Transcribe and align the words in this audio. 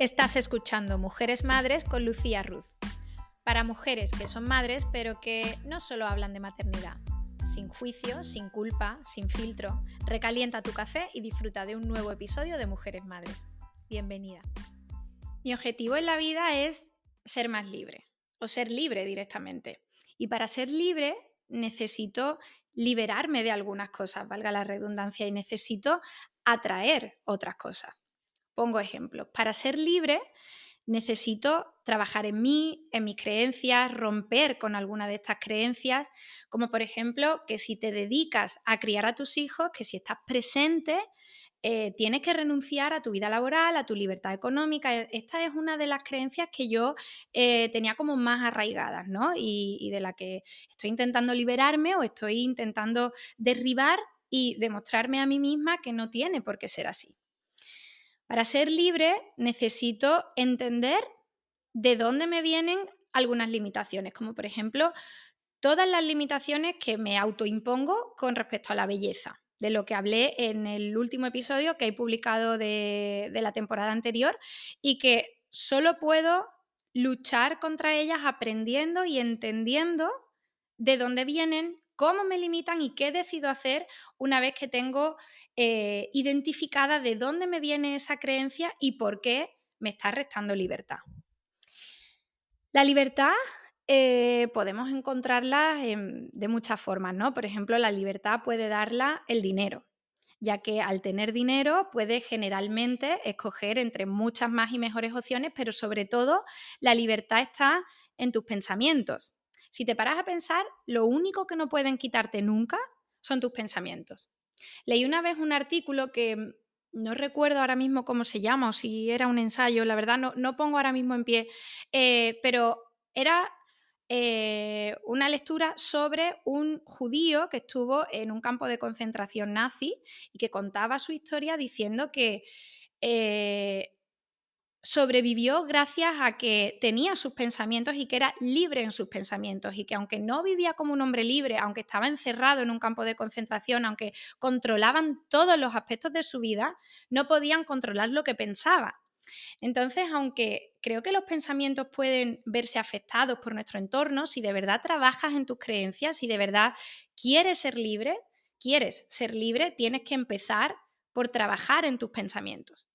Estás 0.00 0.34
escuchando 0.34 0.98
Mujeres 0.98 1.44
Madres 1.44 1.84
con 1.84 2.04
Lucía 2.04 2.42
Ruz. 2.42 2.66
Para 3.44 3.62
mujeres 3.62 4.10
que 4.10 4.26
son 4.26 4.42
madres, 4.42 4.88
pero 4.90 5.20
que 5.20 5.56
no 5.64 5.78
solo 5.78 6.08
hablan 6.08 6.32
de 6.32 6.40
maternidad. 6.40 6.96
Sin 7.44 7.68
juicio, 7.68 8.24
sin 8.24 8.48
culpa, 8.48 8.98
sin 9.04 9.30
filtro. 9.30 9.84
Recalienta 10.04 10.62
tu 10.62 10.72
café 10.72 11.10
y 11.14 11.20
disfruta 11.20 11.64
de 11.64 11.76
un 11.76 11.86
nuevo 11.86 12.10
episodio 12.10 12.58
de 12.58 12.66
Mujeres 12.66 13.04
Madres. 13.04 13.46
Bienvenida. 13.88 14.42
Mi 15.44 15.54
objetivo 15.54 15.94
en 15.94 16.06
la 16.06 16.16
vida 16.16 16.58
es 16.58 16.90
ser 17.24 17.48
más 17.48 17.66
libre, 17.68 18.08
o 18.40 18.48
ser 18.48 18.72
libre 18.72 19.04
directamente. 19.04 19.84
Y 20.18 20.26
para 20.26 20.48
ser 20.48 20.70
libre 20.70 21.16
necesito 21.46 22.40
liberarme 22.72 23.44
de 23.44 23.52
algunas 23.52 23.90
cosas, 23.90 24.26
valga 24.26 24.50
la 24.50 24.64
redundancia, 24.64 25.24
y 25.24 25.30
necesito 25.30 26.00
atraer 26.44 27.20
otras 27.24 27.54
cosas. 27.54 28.03
Pongo 28.54 28.80
ejemplos. 28.80 29.28
Para 29.32 29.52
ser 29.52 29.78
libre 29.78 30.20
necesito 30.86 31.66
trabajar 31.84 32.26
en 32.26 32.42
mí, 32.42 32.88
en 32.92 33.04
mis 33.04 33.16
creencias, 33.16 33.92
romper 33.92 34.58
con 34.58 34.74
alguna 34.74 35.08
de 35.08 35.14
estas 35.14 35.38
creencias, 35.40 36.08
como 36.48 36.70
por 36.70 36.82
ejemplo 36.82 37.40
que 37.46 37.58
si 37.58 37.78
te 37.78 37.90
dedicas 37.90 38.58
a 38.64 38.78
criar 38.78 39.06
a 39.06 39.14
tus 39.14 39.36
hijos, 39.38 39.70
que 39.72 39.84
si 39.84 39.96
estás 39.96 40.18
presente, 40.26 40.98
eh, 41.62 41.94
tienes 41.96 42.20
que 42.20 42.34
renunciar 42.34 42.92
a 42.92 43.00
tu 43.00 43.10
vida 43.10 43.30
laboral, 43.30 43.76
a 43.76 43.86
tu 43.86 43.94
libertad 43.94 44.34
económica. 44.34 44.94
E, 44.94 45.08
esta 45.12 45.44
es 45.46 45.54
una 45.54 45.78
de 45.78 45.86
las 45.86 46.02
creencias 46.04 46.48
que 46.52 46.68
yo 46.68 46.94
eh, 47.32 47.70
tenía 47.72 47.94
como 47.94 48.16
más 48.16 48.42
arraigadas, 48.46 49.08
¿no? 49.08 49.32
Y, 49.34 49.78
y 49.80 49.90
de 49.90 50.00
la 50.00 50.12
que 50.12 50.42
estoy 50.68 50.90
intentando 50.90 51.32
liberarme 51.32 51.96
o 51.96 52.02
estoy 52.02 52.40
intentando 52.40 53.12
derribar 53.38 53.98
y 54.28 54.56
demostrarme 54.58 55.20
a 55.20 55.26
mí 55.26 55.38
misma 55.38 55.78
que 55.82 55.94
no 55.94 56.10
tiene 56.10 56.42
por 56.42 56.58
qué 56.58 56.68
ser 56.68 56.86
así. 56.86 57.16
Para 58.26 58.44
ser 58.44 58.70
libre 58.70 59.14
necesito 59.36 60.24
entender 60.36 61.04
de 61.74 61.96
dónde 61.96 62.26
me 62.26 62.42
vienen 62.42 62.78
algunas 63.12 63.48
limitaciones, 63.48 64.12
como 64.12 64.34
por 64.34 64.46
ejemplo 64.46 64.92
todas 65.60 65.88
las 65.88 66.04
limitaciones 66.04 66.76
que 66.78 66.98
me 66.98 67.16
autoimpongo 67.16 68.14
con 68.16 68.34
respecto 68.34 68.72
a 68.72 68.76
la 68.76 68.86
belleza, 68.86 69.40
de 69.58 69.70
lo 69.70 69.84
que 69.84 69.94
hablé 69.94 70.34
en 70.36 70.66
el 70.66 70.96
último 70.98 71.26
episodio 71.26 71.76
que 71.76 71.86
he 71.86 71.92
publicado 71.92 72.58
de, 72.58 73.30
la 73.32 73.52
temporada 73.52 73.92
anterior 73.92 74.38
y 74.82 74.98
que 74.98 75.40
solo 75.50 75.96
puedo 75.98 76.46
luchar 76.92 77.60
contra 77.60 77.94
ellas 77.94 78.20
aprendiendo 78.24 79.04
y 79.04 79.18
entendiendo 79.18 80.10
de 80.76 80.98
dónde 80.98 81.24
vienen, 81.24 81.80
cómo 81.96 82.24
me 82.24 82.38
limitan 82.38 82.80
y 82.80 82.94
qué 82.94 83.12
decido 83.12 83.48
hacer 83.48 83.86
una 84.18 84.40
vez 84.40 84.54
que 84.54 84.68
tengo 84.68 85.16
eh, 85.56 86.10
identificada 86.12 87.00
de 87.00 87.16
dónde 87.16 87.46
me 87.46 87.60
viene 87.60 87.94
esa 87.94 88.18
creencia 88.18 88.72
y 88.80 88.92
por 88.98 89.20
qué 89.20 89.50
me 89.78 89.90
está 89.90 90.10
restando 90.10 90.54
libertad. 90.54 90.98
La 92.72 92.84
libertad 92.84 93.32
eh, 93.86 94.48
podemos 94.54 94.90
encontrarla 94.90 95.76
de 95.76 96.48
muchas 96.48 96.80
formas, 96.80 97.14
¿no? 97.14 97.34
Por 97.34 97.44
ejemplo, 97.44 97.78
la 97.78 97.92
libertad 97.92 98.40
puede 98.42 98.68
darla 98.68 99.22
el 99.28 99.42
dinero, 99.42 99.84
ya 100.40 100.58
que 100.58 100.80
al 100.80 101.02
tener 101.02 101.32
dinero 101.32 101.88
puedes 101.92 102.26
generalmente 102.26 103.20
escoger 103.24 103.78
entre 103.78 104.06
muchas 104.06 104.50
más 104.50 104.72
y 104.72 104.78
mejores 104.78 105.12
opciones, 105.12 105.52
pero 105.54 105.70
sobre 105.70 106.06
todo 106.06 106.44
la 106.80 106.94
libertad 106.94 107.42
está 107.42 107.84
en 108.16 108.32
tus 108.32 108.44
pensamientos. 108.44 109.34
Si 109.74 109.84
te 109.84 109.96
paras 109.96 110.18
a 110.18 110.22
pensar, 110.22 110.64
lo 110.86 111.04
único 111.04 111.48
que 111.48 111.56
no 111.56 111.68
pueden 111.68 111.98
quitarte 111.98 112.42
nunca 112.42 112.78
son 113.20 113.40
tus 113.40 113.50
pensamientos. 113.50 114.30
Leí 114.86 115.04
una 115.04 115.20
vez 115.20 115.36
un 115.36 115.52
artículo 115.52 116.12
que 116.12 116.36
mm, 116.36 116.52
no 116.92 117.14
recuerdo 117.14 117.58
ahora 117.58 117.74
mismo 117.74 118.04
cómo 118.04 118.22
se 118.22 118.40
llama 118.40 118.68
o 118.68 118.72
si 118.72 119.10
era 119.10 119.26
un 119.26 119.36
ensayo, 119.36 119.84
la 119.84 119.96
verdad 119.96 120.16
no, 120.16 120.32
no 120.36 120.56
pongo 120.56 120.76
ahora 120.76 120.92
mismo 120.92 121.16
en 121.16 121.24
pie, 121.24 121.48
eh, 121.90 122.38
pero 122.40 122.84
era 123.14 123.50
eh, 124.08 124.96
una 125.06 125.28
lectura 125.28 125.72
sobre 125.76 126.36
un 126.44 126.80
judío 126.84 127.48
que 127.48 127.56
estuvo 127.56 128.06
en 128.12 128.30
un 128.30 128.40
campo 128.40 128.68
de 128.68 128.78
concentración 128.78 129.54
nazi 129.54 130.00
y 130.32 130.38
que 130.38 130.50
contaba 130.50 131.00
su 131.00 131.10
historia 131.10 131.56
diciendo 131.56 132.12
que 132.12 132.44
eh, 133.00 133.90
sobrevivió 134.84 135.64
gracias 135.64 136.14
a 136.20 136.36
que 136.36 136.76
tenía 136.78 137.16
sus 137.16 137.32
pensamientos 137.32 137.94
y 137.94 138.06
que 138.06 138.16
era 138.16 138.34
libre 138.38 138.82
en 138.82 138.92
sus 138.92 139.08
pensamientos 139.08 139.74
y 139.76 139.86
que 139.86 139.94
aunque 139.94 140.18
no 140.18 140.42
vivía 140.42 140.74
como 140.74 140.92
un 140.92 141.00
hombre 141.00 141.24
libre, 141.24 141.56
aunque 141.56 141.80
estaba 141.80 142.06
encerrado 142.06 142.60
en 142.60 142.70
un 142.70 142.78
campo 142.78 143.02
de 143.02 143.16
concentración, 143.16 143.86
aunque 143.86 144.12
controlaban 144.38 145.20
todos 145.30 145.58
los 145.58 145.74
aspectos 145.74 146.12
de 146.12 146.22
su 146.22 146.38
vida, 146.38 146.76
no 147.08 147.26
podían 147.26 147.64
controlar 147.64 148.10
lo 148.10 148.24
que 148.24 148.34
pensaba. 148.34 149.00
Entonces, 149.62 150.04
aunque 150.12 150.74
creo 150.82 151.02
que 151.02 151.12
los 151.12 151.24
pensamientos 151.24 151.86
pueden 151.90 152.42
verse 152.44 152.78
afectados 152.78 153.38
por 153.38 153.54
nuestro 153.54 153.78
entorno, 153.78 154.26
si 154.26 154.42
de 154.42 154.52
verdad 154.52 154.82
trabajas 154.82 155.32
en 155.32 155.46
tus 155.46 155.58
creencias, 155.58 156.18
si 156.18 156.26
de 156.26 156.36
verdad 156.36 156.74
quieres 157.16 157.58
ser 157.58 157.78
libre, 157.78 158.18
quieres 158.60 159.06
ser 159.08 159.34
libre, 159.34 159.70
tienes 159.70 160.02
que 160.02 160.14
empezar 160.14 160.76
por 161.14 161.28
trabajar 161.28 161.86
en 161.86 161.96
tus 161.96 162.10
pensamientos 162.10 162.90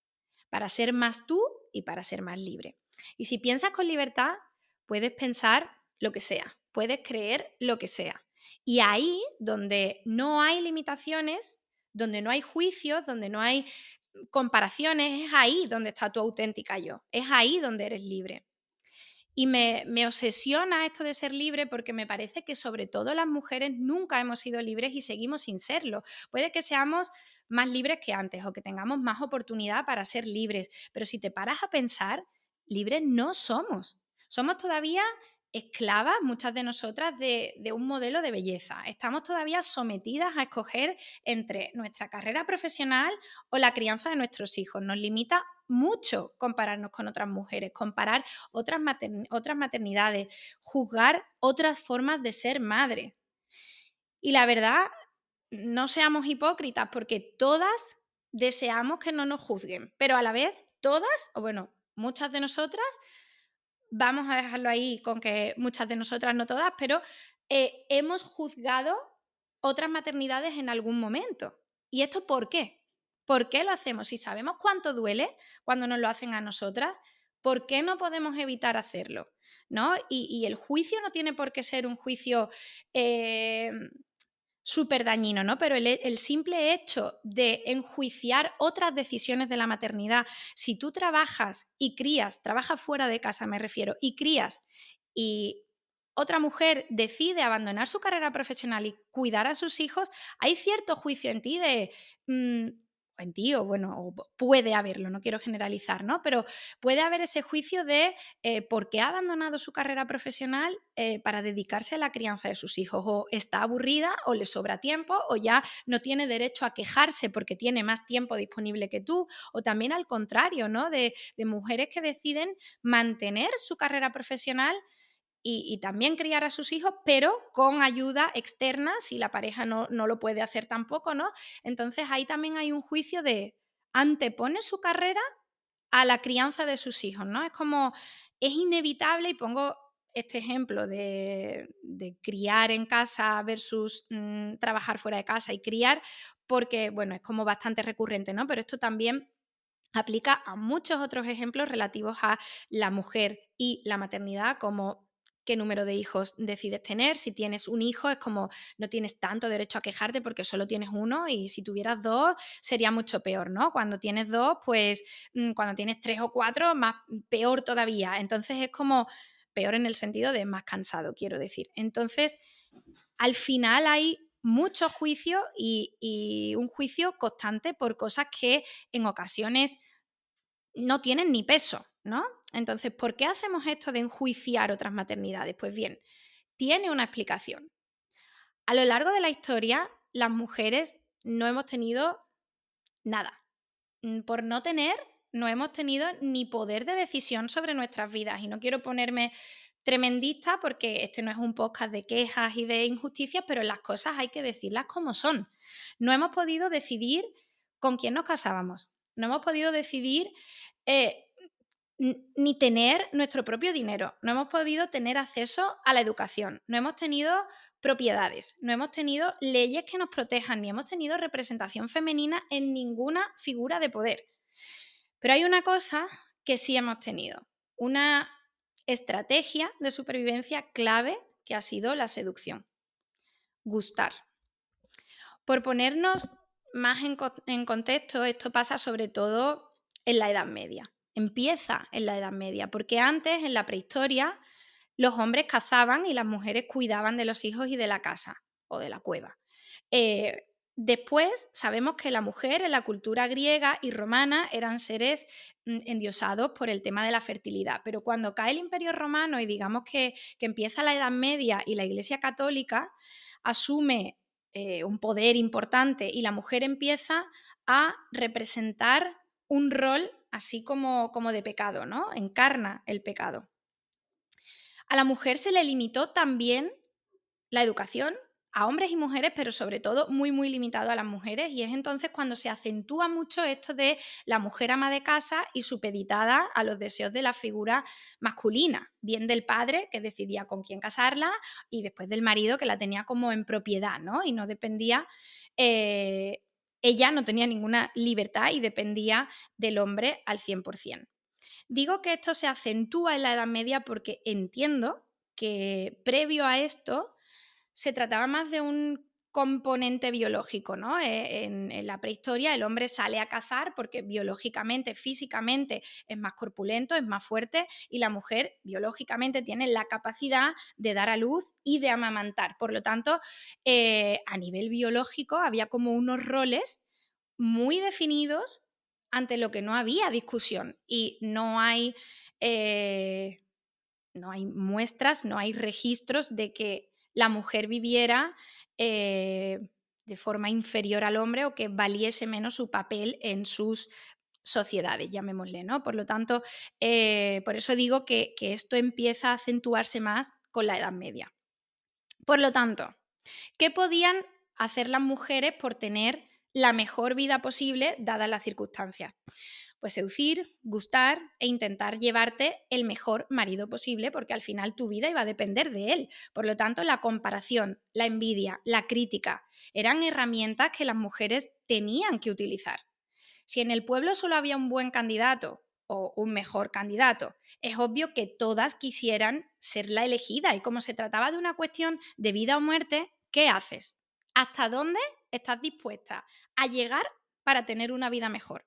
para 0.50 0.70
ser 0.70 0.94
más 0.94 1.26
tú 1.26 1.42
y 1.80 1.82
para 1.82 2.04
ser 2.04 2.22
más 2.22 2.38
libre. 2.38 2.78
Y 3.18 3.26
si 3.26 3.38
piensas 3.38 3.72
con 3.72 3.88
libertad, 3.88 4.34
puedes 4.86 5.12
pensar 5.12 5.70
lo 6.00 6.12
que 6.12 6.20
sea, 6.20 6.58
puedes 6.72 7.00
creer 7.04 7.56
lo 7.60 7.78
que 7.78 7.88
sea. 7.88 8.24
Y 8.66 8.80
ahí 8.80 9.22
donde 9.40 10.02
no 10.06 10.42
hay 10.42 10.62
limitaciones, 10.62 11.60
donde 11.94 12.22
no 12.22 12.30
hay 12.30 12.42
juicios, 12.42 13.06
donde 13.06 13.30
no 13.30 13.40
hay 13.40 13.66
comparaciones, 14.30 15.26
es 15.26 15.34
ahí 15.34 15.66
donde 15.68 15.90
está 15.90 16.12
tu 16.12 16.20
auténtica 16.20 16.78
yo, 16.78 17.04
es 17.12 17.26
ahí 17.32 17.60
donde 17.60 17.86
eres 17.86 18.02
libre. 18.02 18.46
Y 19.36 19.48
me, 19.48 19.84
me, 19.88 20.06
obsesiona 20.06 20.86
esto 20.86 21.04
de 21.04 21.14
ser 21.14 21.32
libre 21.32 21.66
porque 21.66 21.94
me 21.94 22.06
parece 22.06 22.44
que 22.44 22.56
sobre 22.56 22.88
todo 22.88 23.14
las 23.14 23.28
mujeres 23.28 23.72
nunca 23.74 24.20
hemos 24.20 24.40
sido 24.40 24.62
libres 24.62 24.92
y 24.94 25.02
seguimos 25.02 25.42
sin 25.42 25.60
serlo. 25.60 26.04
Puede 26.30 26.52
que 26.52 26.62
seamos 26.62 27.10
más 27.48 27.70
libres 27.70 28.00
que 28.04 28.14
antes 28.14 28.46
o 28.46 28.52
que 28.52 28.62
tengamos 28.62 29.00
más 29.00 29.22
oportunidad 29.22 29.86
para 29.86 30.04
ser 30.04 30.28
libres, 30.28 30.70
pero 30.92 31.06
si 31.06 31.20
te 31.20 31.32
paras 31.32 31.64
a 31.64 31.70
pensar, 31.70 32.24
libres 32.66 33.02
no 33.04 33.34
somos. 33.34 33.98
Somos 34.28 34.58
todavía 34.58 35.04
esclavas, 35.52 36.16
muchas 36.22 36.54
de 36.54 36.64
nosotras, 36.64 37.18
de, 37.18 37.72
un 37.74 37.88
modelo 37.88 38.22
de 38.22 38.32
belleza. 38.32 38.82
Estamos 38.86 39.24
todavía 39.24 39.62
sometidas 39.62 40.38
a 40.38 40.44
escoger 40.44 40.98
entre 41.24 41.72
nuestra 41.74 42.10
carrera 42.10 42.46
profesional 42.46 43.12
o 43.50 43.58
la 43.58 43.74
crianza 43.74 44.10
de 44.10 44.16
nuestros 44.16 44.58
hijos. 44.58 44.82
Nos 44.82 44.98
limita 44.98 45.44
mucho 45.68 46.34
compararnos 46.38 46.92
con 46.92 47.08
otras 47.08 47.28
mujeres, 47.28 47.72
comparar 47.74 48.24
otras, 48.52 48.80
otras 49.30 49.58
maternidades, 49.58 50.58
juzgar 50.62 51.24
otras 51.40 51.80
formas 51.80 52.22
de 52.22 52.32
ser 52.32 52.60
madre. 52.60 53.16
Y 54.22 54.32
la 54.32 54.46
verdad, 54.46 54.88
no 55.52 55.88
seamos 55.88 56.26
hipócritas 56.26 56.90
porque 56.92 57.20
todas 57.38 57.98
deseamos 58.32 59.00
que 59.00 59.12
no 59.12 59.26
nos 59.26 59.42
juzguen, 59.42 59.94
pero 59.98 60.16
a 60.16 60.22
la 60.22 60.32
vez 60.32 60.54
todas, 60.80 61.32
o 61.34 61.42
bueno, 61.42 61.74
muchas 61.96 62.32
de 62.32 62.40
nosotras, 62.40 62.86
vamos 63.90 64.28
a 64.30 64.36
dejarlo 64.36 64.70
ahí 64.70 65.02
con 65.02 65.20
que 65.20 65.54
muchas 65.58 65.88
de 65.88 65.96
nosotras, 65.96 66.36
no 66.36 66.46
todas, 66.46 66.74
pero 66.78 67.02
eh, 67.50 67.86
hemos 67.90 68.24
juzgado 68.24 68.96
otras 69.62 69.90
maternidades 69.90 70.58
en 70.58 70.70
algún 70.70 71.00
momento. 71.00 71.60
¿Y 71.90 72.04
esto 72.04 72.26
por 72.26 72.50
qué? 72.50 72.82
¿Por 73.26 73.50
qué 73.50 73.64
lo 73.64 73.72
hacemos? 73.72 74.08
Si 74.08 74.18
sabemos 74.18 74.58
cuánto 74.60 74.94
duele 74.94 75.36
cuando 75.64 75.88
nos 75.88 76.00
lo 76.00 76.08
hacen 76.08 76.34
a 76.34 76.42
nosotras, 76.42 76.96
¿por 77.42 77.66
qué 77.66 77.82
no 77.82 77.98
podemos 77.98 78.38
evitar 78.38 78.78
hacerlo? 78.78 79.32
¿No? 79.70 79.94
Y, 80.10 80.46
el 80.46 80.56
juicio 80.56 81.00
no 81.02 81.12
tiene 81.12 81.34
por 81.34 81.52
qué 81.52 81.62
ser 81.62 81.86
un 81.86 81.96
juicio 81.96 82.50
eh, 82.94 83.72
súper 84.70 85.04
dañino, 85.04 85.44
¿no? 85.44 85.58
Pero 85.58 85.76
el, 85.76 86.18
simple 86.20 86.74
hecho 86.74 87.20
de 87.24 87.64
enjuiciar 87.66 88.54
otras 88.60 88.94
decisiones 88.94 89.50
de 89.50 89.58
la 89.58 89.66
maternidad, 89.66 90.28
si 90.54 90.78
tú 90.78 90.92
trabajas 90.92 91.68
y 91.80 91.96
crías, 91.96 92.44
trabajas 92.44 92.80
fuera 92.80 93.08
de 93.08 93.20
casa, 93.20 93.48
me 93.48 93.58
refiero, 93.58 93.96
y 94.00 94.16
crías 94.16 94.62
y 95.16 95.66
otra 96.14 96.38
mujer 96.38 96.86
decide 96.92 97.42
abandonar 97.42 97.88
su 97.88 98.00
carrera 98.00 98.32
profesional 98.32 98.86
y 98.86 98.96
cuidar 99.10 99.48
a 99.48 99.56
sus 99.56 99.80
hijos, 99.80 100.12
hay 100.38 100.56
cierto 100.56 100.96
juicio 100.96 101.32
en 101.32 101.42
ti 101.42 101.58
de, 101.58 101.92
mm, 102.28 102.68
en 103.20 103.34
ti, 103.34 103.54
o 103.54 103.64
bueno, 103.66 104.14
puede 104.38 104.74
haberlo, 104.74 105.10
no 105.10 105.20
quiero 105.20 105.40
generalizar, 105.40 106.04
¿no? 106.04 106.22
Pero 106.24 106.46
puede 106.80 107.02
haber 107.02 107.22
ese 107.22 107.42
juicio 107.42 107.84
de 107.86 108.16
eh, 108.44 108.62
por 108.62 108.90
qué 108.90 109.02
ha 109.02 109.10
abandonado 109.10 109.58
su 109.58 109.72
carrera 109.72 110.06
profesional 110.08 110.78
eh, 110.96 111.22
para 111.22 111.42
dedicarse 111.42 111.96
a 111.96 111.98
la 111.98 112.12
crianza 112.12 112.50
de 112.50 112.56
sus 112.56 112.78
hijos, 112.78 113.04
o 113.06 113.26
está 113.32 113.62
aburrida, 113.62 114.16
o 114.26 114.34
le 114.34 114.46
sobra 114.46 114.80
tiempo, 114.80 115.18
o 115.30 115.36
ya 115.36 115.64
no 115.86 116.00
tiene 116.00 116.28
derecho 116.28 116.66
a 116.66 116.74
quejarse 116.74 117.30
porque 117.30 117.56
tiene 117.56 117.84
más 117.84 118.06
tiempo 118.06 118.36
disponible 118.36 118.90
que 118.90 119.02
tú, 119.02 119.28
o 119.54 119.62
también 119.62 119.94
al 119.94 120.06
contrario, 120.06 120.68
¿no? 120.68 120.90
De 120.90 121.14
mujeres 121.38 121.88
que 121.94 122.02
deciden 122.02 122.56
mantener 122.82 123.50
su 123.58 123.76
carrera 123.76 124.12
profesional 124.12 124.76
y, 125.42 125.80
también 125.80 126.16
criar 126.16 126.44
a 126.44 126.50
sus 126.50 126.72
hijos, 126.74 126.94
pero 127.06 127.34
con 127.54 127.82
ayuda 127.82 128.32
externa 128.36 128.94
si 129.00 129.18
la 129.18 129.32
pareja 129.32 129.66
no, 129.66 129.88
no, 129.90 130.06
lo 130.06 130.20
puede 130.20 130.42
hacer 130.42 130.66
tampoco, 130.66 131.16
¿no? 131.16 131.30
Entonces 131.64 132.08
ahí 132.10 132.26
también 132.26 132.58
hay 132.58 132.72
un 132.72 132.82
juicio 132.82 133.24
de 133.24 133.56
antepone 133.94 134.62
su 134.62 134.80
carrera 134.80 135.22
a 135.92 136.06
la 136.06 136.20
crianza 136.20 136.66
de 136.66 136.78
sus 136.78 137.04
hijos, 137.04 137.26
¿no? 137.26 137.44
Es 137.44 137.52
como, 137.52 137.94
es 138.40 138.54
inevitable, 138.54 139.30
y 139.30 139.34
pongo 139.34 139.76
este 140.14 140.40
ejemplo 140.40 140.88
de, 140.88 141.70
criar 142.22 142.72
en 142.72 142.86
casa 142.86 143.42
versus 143.44 144.06
mm, 144.10 144.56
trabajar 144.56 144.98
fuera 144.98 145.18
de 145.18 145.26
casa 145.26 145.54
y 145.54 145.62
criar, 145.62 146.02
porque, 146.48 146.90
bueno, 146.90 147.16
es 147.16 147.22
como 147.22 147.46
bastante 147.46 147.82
recurrente, 147.82 148.34
¿no? 148.34 148.48
Pero 148.48 148.62
esto 148.62 148.78
también 148.78 149.30
aplica 149.94 150.44
a 150.46 150.56
muchos 150.56 151.00
otros 151.00 151.26
ejemplos 151.28 151.68
relativos 151.68 152.18
a 152.22 152.38
la 152.70 152.92
mujer 152.92 153.40
y 153.58 153.82
la 153.86 153.98
maternidad, 153.98 154.58
como 154.60 155.09
qué 155.46 155.56
número 155.56 155.86
de 155.86 155.96
hijos 155.96 156.34
decides 156.38 156.84
tener. 156.84 157.18
Si 157.18 157.32
tienes 157.32 157.68
un 157.68 157.82
hijo 157.82 158.10
es 158.10 158.18
como 158.18 158.50
no 158.78 158.90
tienes 158.90 159.20
tanto 159.20 159.50
derecho 159.50 159.78
a 159.78 159.82
quejarte 159.82 160.22
porque 160.22 160.44
solo 160.44 160.68
tienes 160.68 160.90
uno 160.92 161.28
y 161.28 161.50
si 161.50 161.64
tuvieras 161.64 162.02
dos 162.02 162.36
sería 162.62 162.92
mucho 162.92 163.22
peor, 163.22 163.50
¿no? 163.50 163.72
Cuando 163.72 164.00
tienes 164.00 164.30
dos, 164.30 164.58
pues 164.66 165.04
mm, 165.34 165.54
cuando 165.54 165.76
tienes 165.76 166.00
tres 166.02 166.20
o 166.22 166.32
cuatro, 166.32 166.76
más 166.76 166.96
peor 167.30 167.62
todavía. 167.62 168.20
Entonces 168.20 168.58
es 168.62 168.70
como 168.70 169.08
peor 169.54 169.76
en 169.76 169.86
el 169.86 169.96
sentido 169.96 170.32
de 170.32 170.46
más 170.46 170.64
cansado, 170.64 171.14
quiero 171.14 171.40
decir. 171.40 171.70
Entonces, 171.76 172.36
al 173.18 173.36
final 173.36 173.88
hay 173.88 174.18
mucho 174.42 174.88
juicio 174.90 175.44
y 175.58 176.56
un 176.58 176.68
juicio 176.70 177.18
constante 177.18 177.74
por 177.74 177.98
cosas 177.98 178.28
que 178.40 178.64
en 178.92 179.06
ocasiones 179.06 179.78
no 180.76 181.02
tienen 181.02 181.32
ni 181.32 181.44
peso, 181.44 181.86
¿no? 182.04 182.24
Entonces, 182.54 182.92
¿por 182.92 183.16
qué 183.16 183.26
hacemos 183.26 183.66
esto 183.68 183.92
de 183.92 184.00
enjuiciar 184.00 184.72
otras 184.72 184.92
maternidades? 184.92 185.56
Pues 185.56 185.74
bien, 185.74 186.00
tiene 186.56 186.92
una 186.92 187.04
explicación. 187.04 187.72
A 188.66 188.74
lo 188.74 188.84
largo 188.86 189.12
de 189.12 189.22
la 189.22 189.30
historia, 189.30 189.90
las 190.12 190.30
mujeres 190.30 191.00
no 191.24 191.48
hemos 191.48 191.66
tenido 191.66 192.20
nada. 193.04 193.44
Mm, 194.02 194.22
por 194.22 194.44
no 194.44 194.62
tener, 194.62 194.96
no 195.32 195.48
hemos 195.48 195.72
tenido 195.72 196.08
ni 196.22 196.46
poder 196.46 196.86
de 196.86 196.96
decisión 196.96 197.50
sobre 197.50 197.74
nuestras 197.74 198.12
vidas. 198.12 198.42
Y 198.42 198.48
no 198.48 198.60
quiero 198.60 198.82
ponerme 198.82 199.32
tremendista 199.84 200.60
porque 200.62 201.04
este 201.04 201.22
no 201.22 201.32
es 201.32 201.38
un 201.38 201.54
podcast 201.54 201.92
de 201.92 202.06
quejas 202.06 202.56
y 202.56 202.66
de 202.66 202.86
injusticias, 202.86 203.44
pero 203.48 203.64
las 203.64 203.80
cosas 203.80 204.16
hay 204.18 204.30
que 204.30 204.42
decirlas 204.44 204.86
como 204.86 205.14
son. 205.14 205.50
No 205.98 206.12
hemos 206.12 206.32
podido 206.32 206.70
decidir 206.70 207.26
con 207.80 207.98
quién 207.98 208.14
nos 208.14 208.26
casábamos. 208.26 208.92
No 209.16 209.28
hemos 209.28 209.42
podido 209.42 209.72
decidir 209.72 210.32
eh, 210.86 211.29
ni 212.00 212.58
tener 212.58 213.10
nuestro 213.12 213.44
propio 213.44 213.74
dinero, 213.74 214.16
no 214.22 214.32
hemos 214.32 214.48
podido 214.48 214.88
tener 214.88 215.18
acceso 215.18 215.78
a 215.84 215.94
la 215.94 216.00
educación, 216.00 216.62
no 216.66 216.78
hemos 216.78 216.96
tenido 216.96 217.34
propiedades, 217.82 218.58
no 218.62 218.72
hemos 218.72 218.92
tenido 218.92 219.34
leyes 219.42 219.84
que 219.84 219.98
nos 219.98 220.10
protejan, 220.10 220.62
ni 220.62 220.70
hemos 220.70 220.86
tenido 220.86 221.18
representación 221.18 221.90
femenina 221.90 222.42
en 222.50 222.74
ninguna 222.74 223.34
figura 223.38 223.82
de 223.82 223.90
poder. 223.90 224.30
Pero 225.20 225.34
hay 225.34 225.44
una 225.44 225.62
cosa 225.62 226.08
que 226.46 226.58
sí 226.58 226.78
hemos 226.78 227.00
tenido, 227.00 227.46
una 227.76 228.30
estrategia 228.86 229.70
de 229.82 229.92
supervivencia 229.92 230.62
clave 230.74 231.20
que 231.44 231.54
ha 231.54 231.62
sido 231.62 231.96
la 231.96 232.08
seducción. 232.08 232.66
Gustar. 233.66 234.14
Por 235.44 235.64
ponernos 235.64 236.30
más 236.74 237.04
en, 237.04 237.66
contexto, 237.66 238.24
esto 238.24 238.52
pasa 238.52 238.78
sobre 238.78 239.10
todo 239.10 239.76
en 240.06 240.20
la 240.20 240.32
Edad 240.32 240.46
Media 240.46 240.90
empieza 241.16 241.88
en 241.92 242.06
la 242.06 242.18
Edad 242.18 242.32
Media, 242.32 242.68
porque 242.68 243.00
antes, 243.00 243.44
en 243.44 243.54
la 243.54 243.66
prehistoria, 243.66 244.40
los 244.98 245.18
hombres 245.18 245.46
cazaban 245.46 246.06
y 246.06 246.14
las 246.14 246.26
mujeres 246.26 246.66
cuidaban 246.68 247.18
de 247.18 247.26
los 247.26 247.46
hijos 247.46 247.68
y 247.68 247.78
de 247.78 247.88
la 247.88 248.02
casa 248.02 248.44
o 248.68 248.80
de 248.80 248.90
la 248.90 249.00
cueva. 249.00 249.38
Eh, 249.92 250.46
después 250.76 251.50
sabemos 251.54 251.96
que 251.96 252.12
la 252.12 252.22
mujer 252.22 252.62
en 252.62 252.72
la 252.72 252.84
cultura 252.84 253.28
griega 253.28 253.80
y 253.82 253.92
romana 253.92 254.50
eran 254.52 254.80
seres 254.80 255.26
mm, 255.66 255.80
endiosados 255.86 256.52
por 256.52 256.70
el 256.70 256.82
tema 256.82 257.06
de 257.06 257.12
la 257.12 257.22
fertilidad, 257.22 257.82
pero 257.84 258.02
cuando 258.04 258.36
cae 258.36 258.52
el 258.52 258.58
imperio 258.58 258.92
romano 258.92 259.40
y 259.40 259.46
digamos 259.46 259.84
que, 259.90 260.14
empieza 260.40 260.84
la 260.84 260.94
Edad 260.94 261.12
Media 261.12 261.64
y 261.66 261.76
la 261.76 261.86
Iglesia 261.86 262.20
Católica 262.20 262.92
asume 263.44 264.18
eh, 264.54 264.84
un 264.84 265.00
poder 265.00 265.36
importante 265.36 266.10
y 266.12 266.22
la 266.22 266.32
mujer 266.32 266.64
empieza 266.64 267.26
a 267.68 267.96
representar 268.12 269.16
un 269.48 269.72
rol 269.72 270.12
así 270.32 270.64
como, 270.64 271.12
como 271.12 271.32
de 271.32 271.44
pecado, 271.44 271.86
¿no? 271.86 272.08
Encarna 272.14 272.84
el 272.86 273.02
pecado. 273.02 273.50
A 274.88 274.96
la 274.96 275.04
mujer 275.04 275.38
se 275.38 275.52
le 275.52 275.64
limitó 275.64 276.10
también 276.10 276.72
la 277.50 277.64
educación, 277.64 278.16
a 278.52 278.66
hombres 278.68 278.90
y 278.92 278.96
mujeres, 278.96 279.32
pero 279.36 279.52
sobre 279.52 279.80
todo 279.80 280.08
muy, 280.10 280.32
muy 280.32 280.50
limitado 280.50 280.90
a 280.90 280.96
las 280.96 281.06
mujeres. 281.06 281.52
Y 281.52 281.62
es 281.62 281.72
entonces 281.72 282.10
cuando 282.10 282.36
se 282.36 282.50
acentúa 282.50 283.08
mucho 283.08 283.44
esto 283.44 283.74
de 283.74 283.98
la 284.26 284.40
mujer 284.40 284.72
ama 284.72 284.90
de 284.90 285.04
casa 285.04 285.46
y 285.54 285.62
supeditada 285.62 286.48
a 286.56 286.64
los 286.64 286.80
deseos 286.80 287.14
de 287.14 287.22
la 287.22 287.34
figura 287.34 287.84
masculina, 288.20 288.92
bien 289.02 289.28
del 289.28 289.46
padre 289.46 289.88
que 289.92 290.02
decidía 290.02 290.46
con 290.46 290.64
quién 290.64 290.80
casarla 290.80 291.32
y 291.70 291.84
después 291.84 292.10
del 292.10 292.24
marido 292.24 292.58
que 292.58 292.66
la 292.66 292.80
tenía 292.80 293.04
como 293.04 293.32
en 293.32 293.46
propiedad, 293.46 294.00
¿no? 294.00 294.24
Y 294.24 294.32
no 294.32 294.48
dependía 294.48 295.08
eh, 295.56 296.44
ella 296.82 297.12
no 297.12 297.24
tenía 297.24 297.48
ninguna 297.48 297.92
libertad 297.96 298.52
y 298.52 298.60
dependía 298.60 299.30
del 299.58 299.78
hombre 299.78 300.22
al 300.26 300.40
100%. 300.40 301.08
Digo 301.68 302.02
que 302.02 302.14
esto 302.14 302.34
se 302.34 302.48
acentúa 302.48 303.16
en 303.16 303.24
la 303.24 303.34
Edad 303.34 303.48
Media 303.48 303.82
porque 303.82 304.22
entiendo 304.26 305.06
que 305.36 306.02
previo 306.04 306.46
a 306.46 306.60
esto 306.60 307.16
se 307.74 307.94
trataba 307.94 308.28
más 308.28 308.52
de 308.52 308.62
un 308.62 309.09
componente 309.32 310.12
biológico, 310.12 310.76
¿no? 310.76 311.00
Eh, 311.00 311.44
en, 311.44 311.70
la 311.86 312.00
prehistoria 312.00 312.54
el 312.54 312.64
hombre 312.64 312.88
sale 312.88 313.20
a 313.20 313.28
cazar 313.28 313.74
porque 313.76 314.02
biológicamente, 314.02 314.96
físicamente 314.96 315.84
es 316.08 316.18
más 316.18 316.34
corpulento, 316.34 316.96
es 316.96 317.04
más 317.04 317.24
fuerte 317.24 317.68
y 317.90 318.00
la 318.00 318.10
mujer 318.10 318.58
biológicamente 318.64 319.42
tiene 319.42 319.68
la 319.68 319.86
capacidad 319.86 320.54
de 320.78 320.94
dar 320.94 321.10
a 321.10 321.18
luz 321.18 321.46
y 321.64 321.80
de 321.80 321.90
amamantar. 321.90 322.56
Por 322.58 322.74
lo 322.74 322.82
tanto, 322.82 323.20
eh, 323.66 324.22
a 324.26 324.38
nivel 324.38 324.70
biológico 324.70 325.38
había 325.38 325.68
como 325.68 325.94
unos 325.94 326.26
roles 326.26 326.82
muy 327.38 327.80
definidos 327.80 328.64
ante 329.12 329.38
lo 329.38 329.52
que 329.52 329.62
no 329.62 329.76
había 329.76 330.10
discusión 330.10 330.78
y 330.88 331.18
no 331.22 331.60
hay, 331.60 331.96
eh, 332.40 333.42
no 334.14 334.32
hay 334.32 334.46
muestras, 334.46 335.26
no 335.26 335.38
hay 335.38 335.54
registros 335.54 336.36
de 336.36 336.54
que 336.54 336.89
la 337.14 337.30
mujer 337.30 337.68
viviera 337.68 338.36
eh, 338.78 339.60
de 340.06 340.16
forma 340.16 340.50
inferior 340.50 341.04
al 341.04 341.18
hombre 341.18 341.46
o 341.46 341.56
que 341.56 341.68
valiese 341.68 342.28
menos 342.28 342.56
su 342.56 342.72
papel 342.72 343.20
en 343.22 343.46
sus 343.46 343.90
sociedades, 344.44 345.12
llamémosle, 345.12 345.64
¿no? 345.64 345.84
Por 345.84 345.96
lo 345.96 346.06
tanto, 346.06 346.42
eh, 346.80 347.42
por 347.46 347.56
eso 347.56 347.76
digo 347.76 348.06
que, 348.06 348.34
que 348.38 348.54
esto 348.54 348.76
empieza 348.76 349.30
a 349.30 349.34
acentuarse 349.34 350.00
más 350.00 350.32
con 350.52 350.66
la 350.66 350.78
Edad 350.78 350.92
Media. 350.92 351.34
Por 352.26 352.40
lo 352.40 352.52
tanto, 352.52 352.96
¿qué 353.58 353.70
podían 353.70 354.26
hacer 354.56 354.90
las 354.90 355.02
mujeres 355.02 355.54
por 355.54 355.76
tener 355.76 356.29
la 356.54 356.74
mejor 356.74 357.16
vida 357.16 357.42
posible 357.42 357.96
dadas 358.00 358.30
las 358.30 358.44
circunstancias? 358.44 359.14
Pues 359.80 359.94
seducir, 359.94 360.58
gustar 360.62 361.22
e 361.40 361.48
intentar 361.48 362.00
llevarte 362.00 362.58
el 362.70 362.84
mejor 362.84 363.28
marido 363.30 363.70
posible, 363.70 364.12
porque 364.12 364.34
al 364.34 364.42
final 364.42 364.76
tu 364.76 364.90
vida 364.90 365.10
iba 365.10 365.22
a 365.22 365.26
depender 365.26 365.72
de 365.72 365.94
él. 365.94 366.10
Por 366.34 366.46
lo 366.46 366.58
tanto, 366.58 366.84
la 366.84 367.00
comparación, 367.00 367.82
la 367.94 368.06
envidia, 368.06 368.60
la 368.66 368.88
crítica 368.88 369.44
eran 369.74 370.04
herramientas 370.04 370.72
que 370.78 370.84
las 370.84 370.98
mujeres 370.98 371.50
tenían 371.66 372.20
que 372.20 372.32
utilizar. 372.32 372.82
Si 373.46 373.62
en 373.62 373.72
el 373.72 373.86
pueblo 373.86 374.16
solo 374.16 374.36
había 374.36 374.58
un 374.58 374.70
buen 374.70 374.92
candidato 374.92 375.64
o 375.88 376.14
un 376.16 376.34
mejor 376.34 376.72
candidato, 376.72 377.36
es 377.62 377.78
obvio 377.80 378.14
que 378.14 378.28
todas 378.28 378.76
quisieran 378.76 379.50
ser 379.60 379.90
la 379.90 380.06
elegida 380.06 380.56
y 380.56 380.62
como 380.62 380.82
se 380.82 380.94
trataba 380.94 381.32
de 381.32 381.38
una 381.38 381.56
cuestión 381.56 382.00
de 382.18 382.32
vida 382.32 382.58
o 382.58 382.62
muerte, 382.62 383.12
¿qué 383.32 383.48
haces? 383.48 383.99
¿Hasta 384.34 384.70
dónde 384.70 385.00
estás 385.32 385.62
dispuesta 385.62 386.26
a 386.56 386.68
llegar 386.68 387.06
para 387.44 387.66
tener 387.66 387.92
una 387.92 388.10
vida 388.10 388.30
mejor? 388.30 388.66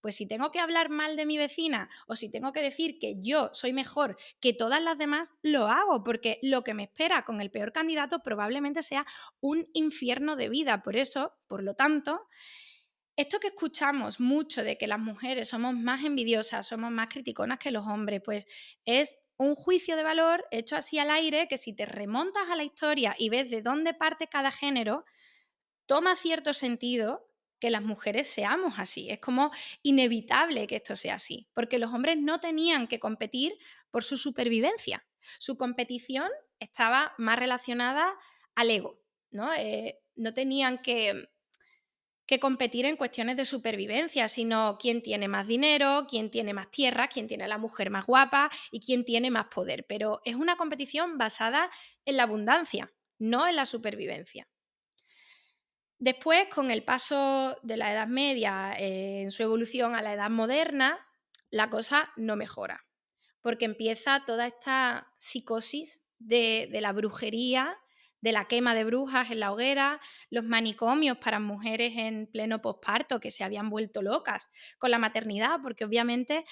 Pues 0.00 0.16
si 0.16 0.26
tengo 0.26 0.50
que 0.50 0.60
hablar 0.60 0.88
mal 0.88 1.16
de 1.16 1.26
mi 1.26 1.38
vecina 1.38 1.88
o 2.06 2.16
si 2.16 2.30
tengo 2.30 2.52
que 2.52 2.62
decir 2.62 2.98
que 2.98 3.16
yo 3.20 3.50
soy 3.52 3.72
mejor 3.72 4.16
que 4.40 4.52
todas 4.52 4.82
las 4.82 4.98
demás, 4.98 5.32
lo 5.42 5.66
hago 5.66 6.02
porque 6.02 6.38
lo 6.42 6.62
que 6.62 6.74
me 6.74 6.84
espera 6.84 7.24
con 7.24 7.40
el 7.40 7.50
peor 7.50 7.72
candidato 7.72 8.20
probablemente 8.20 8.82
sea 8.82 9.04
un 9.40 9.68
infierno 9.72 10.36
de 10.36 10.48
vida. 10.48 10.82
Por 10.82 10.96
eso, 10.96 11.34
por 11.48 11.62
lo 11.62 11.74
tanto, 11.74 12.28
esto 13.16 13.38
que 13.38 13.48
escuchamos 13.48 14.20
mucho 14.20 14.64
de 14.64 14.76
que 14.76 14.88
las 14.88 14.98
mujeres 14.98 15.48
somos 15.48 15.74
más 15.74 16.04
envidiosas, 16.04 16.66
somos 16.66 16.90
más 16.90 17.08
criticonas 17.08 17.58
que 17.58 17.70
los 17.70 17.86
hombres, 17.86 18.22
pues 18.24 18.46
es 18.84 19.16
un 19.36 19.54
juicio 19.54 19.96
de 19.96 20.02
valor 20.02 20.46
hecho 20.50 20.76
así 20.76 20.98
al 20.98 21.10
aire 21.10 21.48
que 21.48 21.58
si 21.58 21.74
te 21.74 21.86
remontas 21.86 22.48
a 22.50 22.56
la 22.56 22.64
historia 22.64 23.14
y 23.18 23.28
ves 23.28 23.50
de 23.50 23.62
dónde 23.62 23.94
parte 23.94 24.28
cada 24.28 24.50
género, 24.50 25.04
toma 25.86 26.16
cierto 26.16 26.52
sentido 26.52 27.28
que 27.58 27.70
las 27.70 27.82
mujeres 27.82 28.28
seamos 28.28 28.74
así. 28.78 29.10
Es 29.10 29.20
como 29.20 29.50
inevitable 29.82 30.66
que 30.66 30.76
esto 30.76 30.96
sea 30.96 31.14
así, 31.14 31.48
porque 31.54 31.78
los 31.78 31.92
hombres 31.92 32.18
no 32.18 32.40
tenían 32.40 32.86
que 32.86 33.00
competir 33.00 33.56
por 33.90 34.04
su 34.04 34.16
supervivencia. 34.16 35.06
Su 35.38 35.56
competición 35.56 36.28
estaba 36.58 37.14
más 37.18 37.38
relacionada 37.38 38.14
al 38.54 38.70
ego, 38.70 39.00
¿no? 39.30 39.52
Eh, 39.54 40.00
no 40.14 40.34
tenían 40.34 40.82
que 40.82 41.28
que 42.26 42.40
competir 42.40 42.86
en 42.86 42.96
cuestiones 42.96 43.36
de 43.36 43.44
supervivencia, 43.44 44.28
sino 44.28 44.78
quién 44.80 45.02
tiene 45.02 45.28
más 45.28 45.46
dinero, 45.46 46.06
quién 46.08 46.30
tiene 46.30 46.54
más 46.54 46.70
tierra, 46.70 47.08
quién 47.08 47.28
tiene 47.28 47.46
la 47.48 47.58
mujer 47.58 47.90
más 47.90 48.06
guapa 48.06 48.50
y 48.70 48.80
quién 48.80 49.04
tiene 49.04 49.30
más 49.30 49.46
poder. 49.46 49.84
Pero 49.86 50.20
es 50.24 50.34
una 50.34 50.56
competición 50.56 51.18
basada 51.18 51.70
en 52.04 52.16
la 52.16 52.22
abundancia, 52.22 52.92
no 53.18 53.46
en 53.46 53.56
la 53.56 53.66
supervivencia. 53.66 54.48
Después, 55.98 56.48
con 56.48 56.70
el 56.70 56.82
paso 56.82 57.56
de 57.62 57.76
la 57.76 57.92
Edad 57.92 58.08
Media 58.08 58.74
eh, 58.78 59.22
en 59.22 59.30
su 59.30 59.42
evolución 59.42 59.94
a 59.94 60.02
la 60.02 60.14
Edad 60.14 60.30
Moderna, 60.30 60.98
la 61.50 61.70
cosa 61.70 62.10
no 62.16 62.36
mejora, 62.36 62.86
porque 63.40 63.64
empieza 63.64 64.24
toda 64.26 64.46
esta 64.46 65.12
psicosis 65.18 66.02
de, 66.18 66.68
de 66.72 66.80
la 66.80 66.92
brujería 66.92 67.78
de 68.24 68.32
la 68.32 68.46
quema 68.46 68.74
de 68.74 68.84
brujas 68.84 69.30
en 69.30 69.38
la 69.38 69.52
hoguera, 69.52 70.00
los 70.30 70.44
manicomios 70.44 71.18
para 71.18 71.40
mujeres 71.40 71.92
en 71.94 72.26
pleno 72.26 72.62
posparto 72.62 73.20
que 73.20 73.30
se 73.30 73.44
habían 73.44 73.68
vuelto 73.68 74.00
locas 74.00 74.50
con 74.78 74.90
la 74.90 74.96
maternidad, 74.98 75.60
porque 75.62 75.84
obviamente 75.84 76.46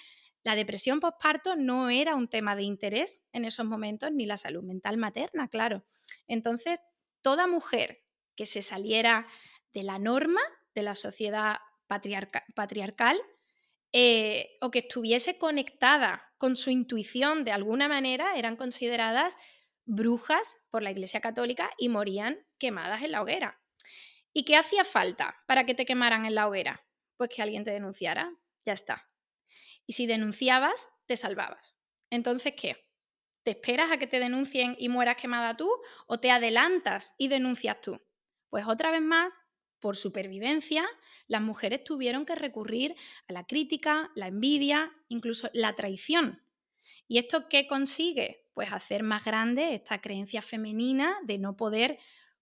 la 0.44 0.54
depresión 0.54 1.00
posparto 1.00 1.56
no 1.56 1.88
era 1.88 2.14
un 2.14 2.28
tema 2.28 2.56
de 2.56 2.64
interés 2.64 3.24
en 3.32 3.46
esos 3.46 3.64
momentos, 3.64 4.12
ni 4.12 4.26
la 4.26 4.36
salud 4.36 4.62
mental 4.62 4.98
materna, 4.98 5.48
claro. 5.48 5.82
Entonces, 6.28 6.78
toda 7.22 7.46
mujer 7.46 8.02
que 8.36 8.44
se 8.44 8.60
saliera 8.60 9.26
de 9.72 9.82
la 9.82 9.98
norma 9.98 10.42
de 10.74 10.82
la 10.82 10.94
sociedad 10.94 11.56
patriarcal 11.86 13.18
eh, 13.92 14.58
o 14.60 14.70
que 14.70 14.80
estuviese 14.80 15.38
conectada 15.38 16.34
con 16.36 16.54
su 16.54 16.68
intuición 16.68 17.44
de 17.44 17.52
alguna 17.52 17.88
manera, 17.88 18.36
eran 18.36 18.56
consideradas 18.56 19.38
brujas 19.94 20.56
por 20.70 20.82
la 20.82 20.90
Iglesia 20.90 21.20
Católica 21.20 21.70
y 21.76 21.90
morían 21.90 22.38
quemadas 22.58 23.02
en 23.02 23.12
la 23.12 23.20
hoguera. 23.20 23.60
¿Y 24.32 24.44
qué 24.44 24.56
hacía 24.56 24.84
falta 24.84 25.36
para 25.46 25.66
que 25.66 25.74
te 25.74 25.84
quemaran 25.84 26.24
en 26.24 26.34
la 26.34 26.48
hoguera? 26.48 26.82
Pues 27.18 27.28
que 27.28 27.42
alguien 27.42 27.62
te 27.62 27.72
denunciara, 27.72 28.32
ya 28.64 28.72
está. 28.72 29.10
Y 29.86 29.92
si 29.92 30.06
denunciabas, 30.06 30.88
te 31.04 31.16
salvabas. 31.16 31.76
Entonces, 32.08 32.54
¿qué? 32.56 32.88
¿Te 33.42 33.50
esperas 33.50 33.92
a 33.92 33.98
que 33.98 34.06
te 34.06 34.18
denuncien 34.18 34.74
y 34.78 34.88
mueras 34.88 35.16
quemada 35.16 35.58
tú 35.58 35.70
o 36.06 36.18
te 36.18 36.30
adelantas 36.30 37.12
y 37.18 37.28
denuncias 37.28 37.82
tú? 37.82 38.00
Pues 38.48 38.66
otra 38.66 38.90
vez 38.90 39.02
más, 39.02 39.40
por 39.78 39.94
supervivencia, 39.94 40.86
las 41.26 41.42
mujeres 41.42 41.84
tuvieron 41.84 42.24
que 42.24 42.34
recurrir 42.34 42.96
a 43.28 43.32
la 43.34 43.44
crítica, 43.44 44.10
la 44.14 44.28
envidia, 44.28 44.90
incluso 45.08 45.50
la 45.52 45.74
traición. 45.74 46.42
¿Y 47.08 47.18
esto 47.18 47.48
qué 47.50 47.66
consigue? 47.66 48.41
Pues 48.54 48.72
hacer 48.72 49.02
más 49.02 49.24
grande 49.24 49.74
esta 49.74 50.00
creencia 50.00 50.42
femenina 50.42 51.16
de 51.24 51.38
no 51.38 51.56
poder 51.56 51.98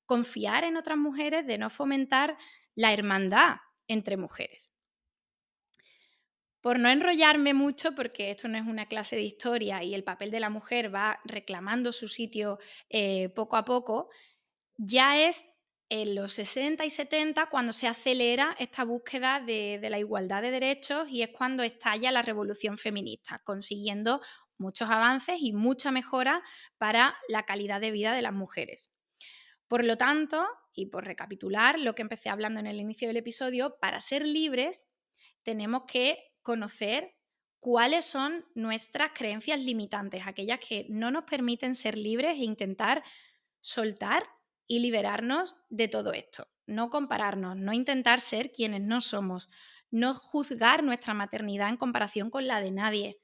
confiar 0.07 0.65
en 0.65 0.77
otras 0.77 0.99
mujeres, 0.99 1.47
de 1.47 1.59
no 1.59 1.71
fomentar 1.71 2.37
la 2.75 2.93
hermandad 2.93 3.57
entre 3.87 4.17
mujeres. 4.17 4.73
Por 6.61 6.79
no 6.79 6.89
enrollarme 6.91 7.55
mucho, 7.55 7.95
porque 7.95 8.31
esto 8.31 8.49
no 8.49 8.59
es 8.59 8.67
una 8.67 8.87
clase 8.87 9.17
de 9.17 9.23
historia 9.23 9.83
y 9.83 9.95
el 9.95 10.05
papel 10.05 10.31
de 10.31 10.41
la 10.41 10.51
mujer 10.51 10.95
va 10.95 11.21
reclamando 11.25 11.91
su 11.93 12.07
sitio 12.07 12.59
eh, 12.89 13.31
poco 13.31 13.57
a 13.57 13.65
poco, 13.65 14.11
ya 14.77 15.19
es 15.19 15.47
en 15.89 16.15
los 16.15 16.33
60 16.35 16.85
y 16.85 16.91
70 16.91 17.47
cuando 17.47 17.73
se 17.73 17.89
acelera 17.89 18.55
esta 18.59 18.85
búsqueda 18.85 19.41
de, 19.41 19.79
de, 19.81 19.91
la 19.91 19.99
igualdad 19.99 20.43
de 20.43 20.51
derechos 20.51 21.09
y 21.09 21.23
es 21.23 21.31
cuando 21.31 21.63
estalla 21.63 22.13
la 22.13 22.23
revolución 22.23 22.79
feminista, 22.79 23.41
consiguiendo 23.45 24.21
muchos 24.61 24.89
avances 24.91 25.39
y 25.41 25.53
mucha 25.53 25.91
mejora 25.91 26.43
para 26.79 27.17
la 27.29 27.45
calidad 27.45 27.81
de 27.81 27.91
vida 27.91 28.13
de 28.13 28.23
las 28.23 28.33
mujeres. 28.33 28.93
Por 29.67 29.85
lo 29.85 29.97
tanto, 29.97 30.47
y 30.75 30.87
por 30.87 31.05
recapitular 31.05 31.79
lo 31.79 31.95
que 31.95 32.03
empecé 32.03 32.29
hablando 32.29 32.61
en 32.61 32.67
el 32.67 32.81
inicio 32.81 33.09
del 33.09 33.17
episodio, 33.17 33.77
para 33.81 34.01
ser 34.01 34.27
libres 34.27 34.87
tenemos 35.43 35.83
que 35.87 36.19
conocer 36.43 37.17
cuáles 37.61 38.05
son 38.05 38.47
nuestras 38.55 39.13
creencias 39.15 39.61
limitantes, 39.61 40.27
aquellas 40.27 40.61
que 40.61 40.87
no 40.89 41.11
nos 41.11 41.25
permiten 41.25 41.75
ser 41.75 41.97
libres 41.97 42.37
e 42.39 42.45
intentar 42.45 43.03
soltar 43.61 44.23
y 44.67 44.81
liberarnos 44.81 45.57
de 45.69 45.89
todo 45.89 46.13
esto. 46.13 46.49
No 46.67 46.91
compararnos, 46.91 47.57
no 47.57 47.73
intentar 47.73 48.21
ser 48.21 48.51
quienes 48.51 48.81
no 48.83 49.01
somos, 49.01 49.51
no 49.91 50.15
juzgar 50.15 50.85
nuestra 50.85 51.15
maternidad 51.15 51.69
en 51.69 51.77
comparación 51.77 52.31
con 52.31 52.47
la 52.47 52.61
de 52.61 52.71
nadie, 52.71 53.21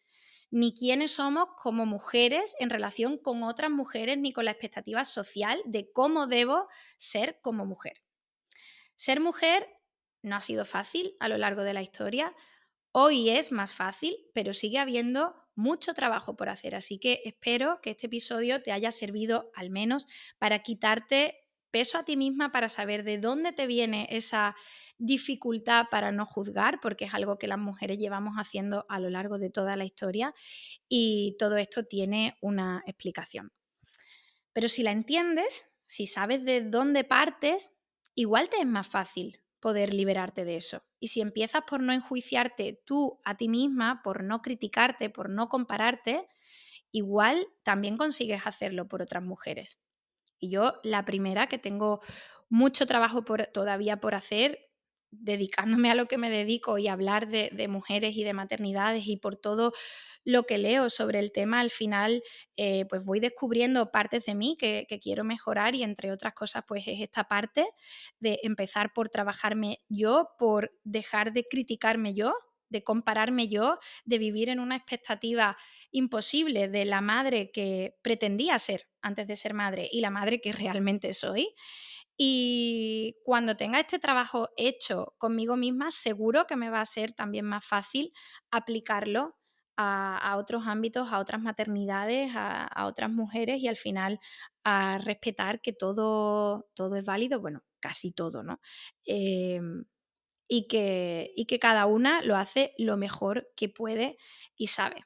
ni 0.50 0.72
quiénes 0.72 1.12
somos 1.12 1.48
como 1.56 1.86
mujeres 1.86 2.54
en 2.58 2.70
relación 2.70 3.18
con 3.18 3.42
otras 3.42 3.70
mujeres, 3.70 4.18
ni 4.18 4.32
con 4.32 4.44
la 4.44 4.52
expectativa 4.52 5.04
social 5.04 5.60
de 5.64 5.90
cómo 5.92 6.26
debo 6.26 6.68
ser 6.96 7.40
como 7.42 7.66
mujer. 7.66 8.02
Ser 8.94 9.20
mujer 9.20 9.68
no 10.22 10.36
ha 10.36 10.40
sido 10.40 10.64
fácil 10.64 11.16
a 11.20 11.28
lo 11.28 11.38
largo 11.38 11.62
de 11.62 11.74
la 11.74 11.82
historia. 11.82 12.34
Hoy 12.92 13.30
es 13.30 13.52
más 13.52 13.74
fácil, 13.74 14.16
pero 14.34 14.52
sigue 14.52 14.78
habiendo 14.78 15.34
mucho 15.54 15.94
trabajo 15.94 16.36
por 16.36 16.48
hacer. 16.48 16.74
Así 16.74 16.98
que 16.98 17.22
espero 17.24 17.80
que 17.82 17.90
este 17.90 18.06
episodio 18.06 18.62
te 18.62 18.72
haya 18.72 18.90
servido 18.90 19.50
al 19.54 19.70
menos 19.70 20.06
para 20.38 20.60
quitarte 20.62 21.45
peso 21.70 21.98
a 21.98 22.04
ti 22.04 22.16
misma, 22.16 22.52
para 22.52 22.68
saber 22.68 23.04
de 23.04 23.18
dónde 23.18 23.52
te 23.52 23.66
viene 23.66 24.08
esa 24.10 24.56
dificultad 24.98 25.86
para 25.90 26.12
no 26.12 26.24
juzgar, 26.24 26.80
porque 26.80 27.04
es 27.06 27.14
algo 27.14 27.38
que 27.38 27.48
las 27.48 27.58
mujeres 27.58 27.98
llevamos 27.98 28.34
haciendo 28.36 28.86
a 28.88 28.98
lo 29.00 29.10
largo 29.10 29.38
de 29.38 29.50
toda 29.50 29.76
la 29.76 29.84
historia 29.84 30.34
y 30.88 31.36
todo 31.38 31.56
esto 31.56 31.84
tiene 31.84 32.36
una 32.40 32.82
explicación. 32.86 33.52
Pero 34.52 34.68
si 34.68 34.82
la 34.82 34.92
entiendes, 34.92 35.70
si 35.86 36.06
sabes 36.06 36.44
de 36.44 36.62
dónde 36.62 37.04
partes, 37.04 37.72
igual 38.14 38.48
te 38.48 38.58
es 38.58 38.66
más 38.66 38.88
fácil 38.88 39.42
poder 39.60 39.92
liberarte 39.92 40.44
de 40.44 40.56
eso. 40.56 40.82
Y 41.00 41.08
si 41.08 41.20
empiezas 41.20 41.62
por 41.68 41.80
no 41.82 41.92
enjuiciarte 41.92 42.82
tú 42.84 43.20
a 43.24 43.36
ti 43.36 43.48
misma, 43.48 44.00
por 44.02 44.22
no 44.24 44.42
criticarte, 44.42 45.10
por 45.10 45.28
no 45.28 45.48
compararte, 45.48 46.26
igual 46.92 47.46
también 47.62 47.96
consigues 47.96 48.46
hacerlo 48.46 48.88
por 48.88 49.02
otras 49.02 49.22
mujeres. 49.22 49.78
Y 50.38 50.50
yo, 50.50 50.74
la 50.82 51.04
primera, 51.04 51.46
que 51.46 51.58
tengo 51.58 52.00
mucho 52.48 52.86
trabajo 52.86 53.24
todavía 53.52 53.98
por 53.98 54.14
hacer, 54.14 54.66
dedicándome 55.10 55.90
a 55.90 55.94
lo 55.94 56.06
que 56.06 56.18
me 56.18 56.30
dedico 56.30 56.78
y 56.78 56.88
hablar 56.88 57.28
de, 57.28 57.68
mujeres 57.68 58.16
y 58.16 58.24
de 58.24 58.32
maternidades 58.32 59.06
y 59.06 59.16
por 59.16 59.36
todo 59.36 59.72
lo 60.24 60.44
que 60.44 60.58
leo 60.58 60.90
sobre 60.90 61.20
el 61.20 61.32
tema, 61.32 61.60
al 61.60 61.70
final 61.70 62.22
eh, 62.56 62.84
pues 62.86 63.04
voy 63.04 63.20
descubriendo 63.20 63.90
partes 63.90 64.26
de 64.26 64.34
mí 64.34 64.56
que, 64.58 64.86
que, 64.88 64.98
quiero 64.98 65.24
mejorar 65.24 65.74
y 65.74 65.84
entre 65.84 66.12
otras 66.12 66.34
cosas 66.34 66.64
pues 66.66 66.86
es 66.88 67.00
esta 67.00 67.24
parte 67.24 67.66
de 68.18 68.40
empezar 68.42 68.92
por 68.92 69.08
trabajarme 69.08 69.80
yo, 69.88 70.30
por 70.38 70.72
dejar 70.82 71.32
de 71.32 71.46
criticarme 71.48 72.12
yo, 72.12 72.34
de 72.68 72.82
compararme 72.82 73.48
yo, 73.48 73.78
de 74.04 74.18
vivir 74.18 74.48
en 74.48 74.60
una 74.60 74.76
expectativa 74.76 75.56
imposible 75.90 76.68
de 76.68 76.84
la 76.84 77.00
madre 77.00 77.50
que 77.52 77.96
pretendía 78.02 78.58
ser 78.58 78.88
antes 79.02 79.26
de 79.26 79.36
ser 79.36 79.54
madre 79.54 79.88
y 79.90 80.00
la 80.00 80.10
madre 80.10 80.40
que 80.40 80.52
realmente 80.80 81.14
soy. 81.14 81.54
Y 82.18 83.16
cuando 83.24 83.56
tenga 83.56 83.78
este 83.78 83.98
trabajo 83.98 84.48
hecho 84.56 85.14
conmigo 85.18 85.56
misma, 85.56 85.90
seguro 85.90 86.46
que 86.46 86.56
me 86.56 86.70
va 86.70 86.80
a 86.80 86.86
ser 86.86 87.12
también 87.12 87.44
más 87.44 87.64
fácil 87.64 88.12
aplicarlo 88.50 89.36
a, 89.76 90.36
otros 90.38 90.62
ámbitos, 90.66 91.12
a 91.12 91.18
otras 91.18 91.40
maternidades, 91.40 92.30
a, 92.34 92.86
otras 92.86 93.10
mujeres 93.10 93.60
y 93.60 93.68
al 93.68 93.76
final 93.76 94.18
a 94.64 94.98
respetar 94.98 95.60
que 95.60 95.72
todo, 95.72 96.66
todo 96.74 96.96
es 96.96 97.04
válido, 97.04 97.40
bueno, 97.40 97.62
casi 97.80 98.12
todo, 98.12 98.42
¿no? 98.42 98.60
Em, 99.04 99.84
y, 100.48 100.68
que, 100.68 101.32
y 101.36 101.46
que 101.46 101.58
cada 101.58 101.86
una 101.86 102.22
lo 102.22 102.36
hace 102.36 102.74
lo 102.78 102.96
mejor 102.96 103.50
que 103.56 103.68
puede 103.68 104.16
y 104.56 104.68
sabe. 104.68 105.04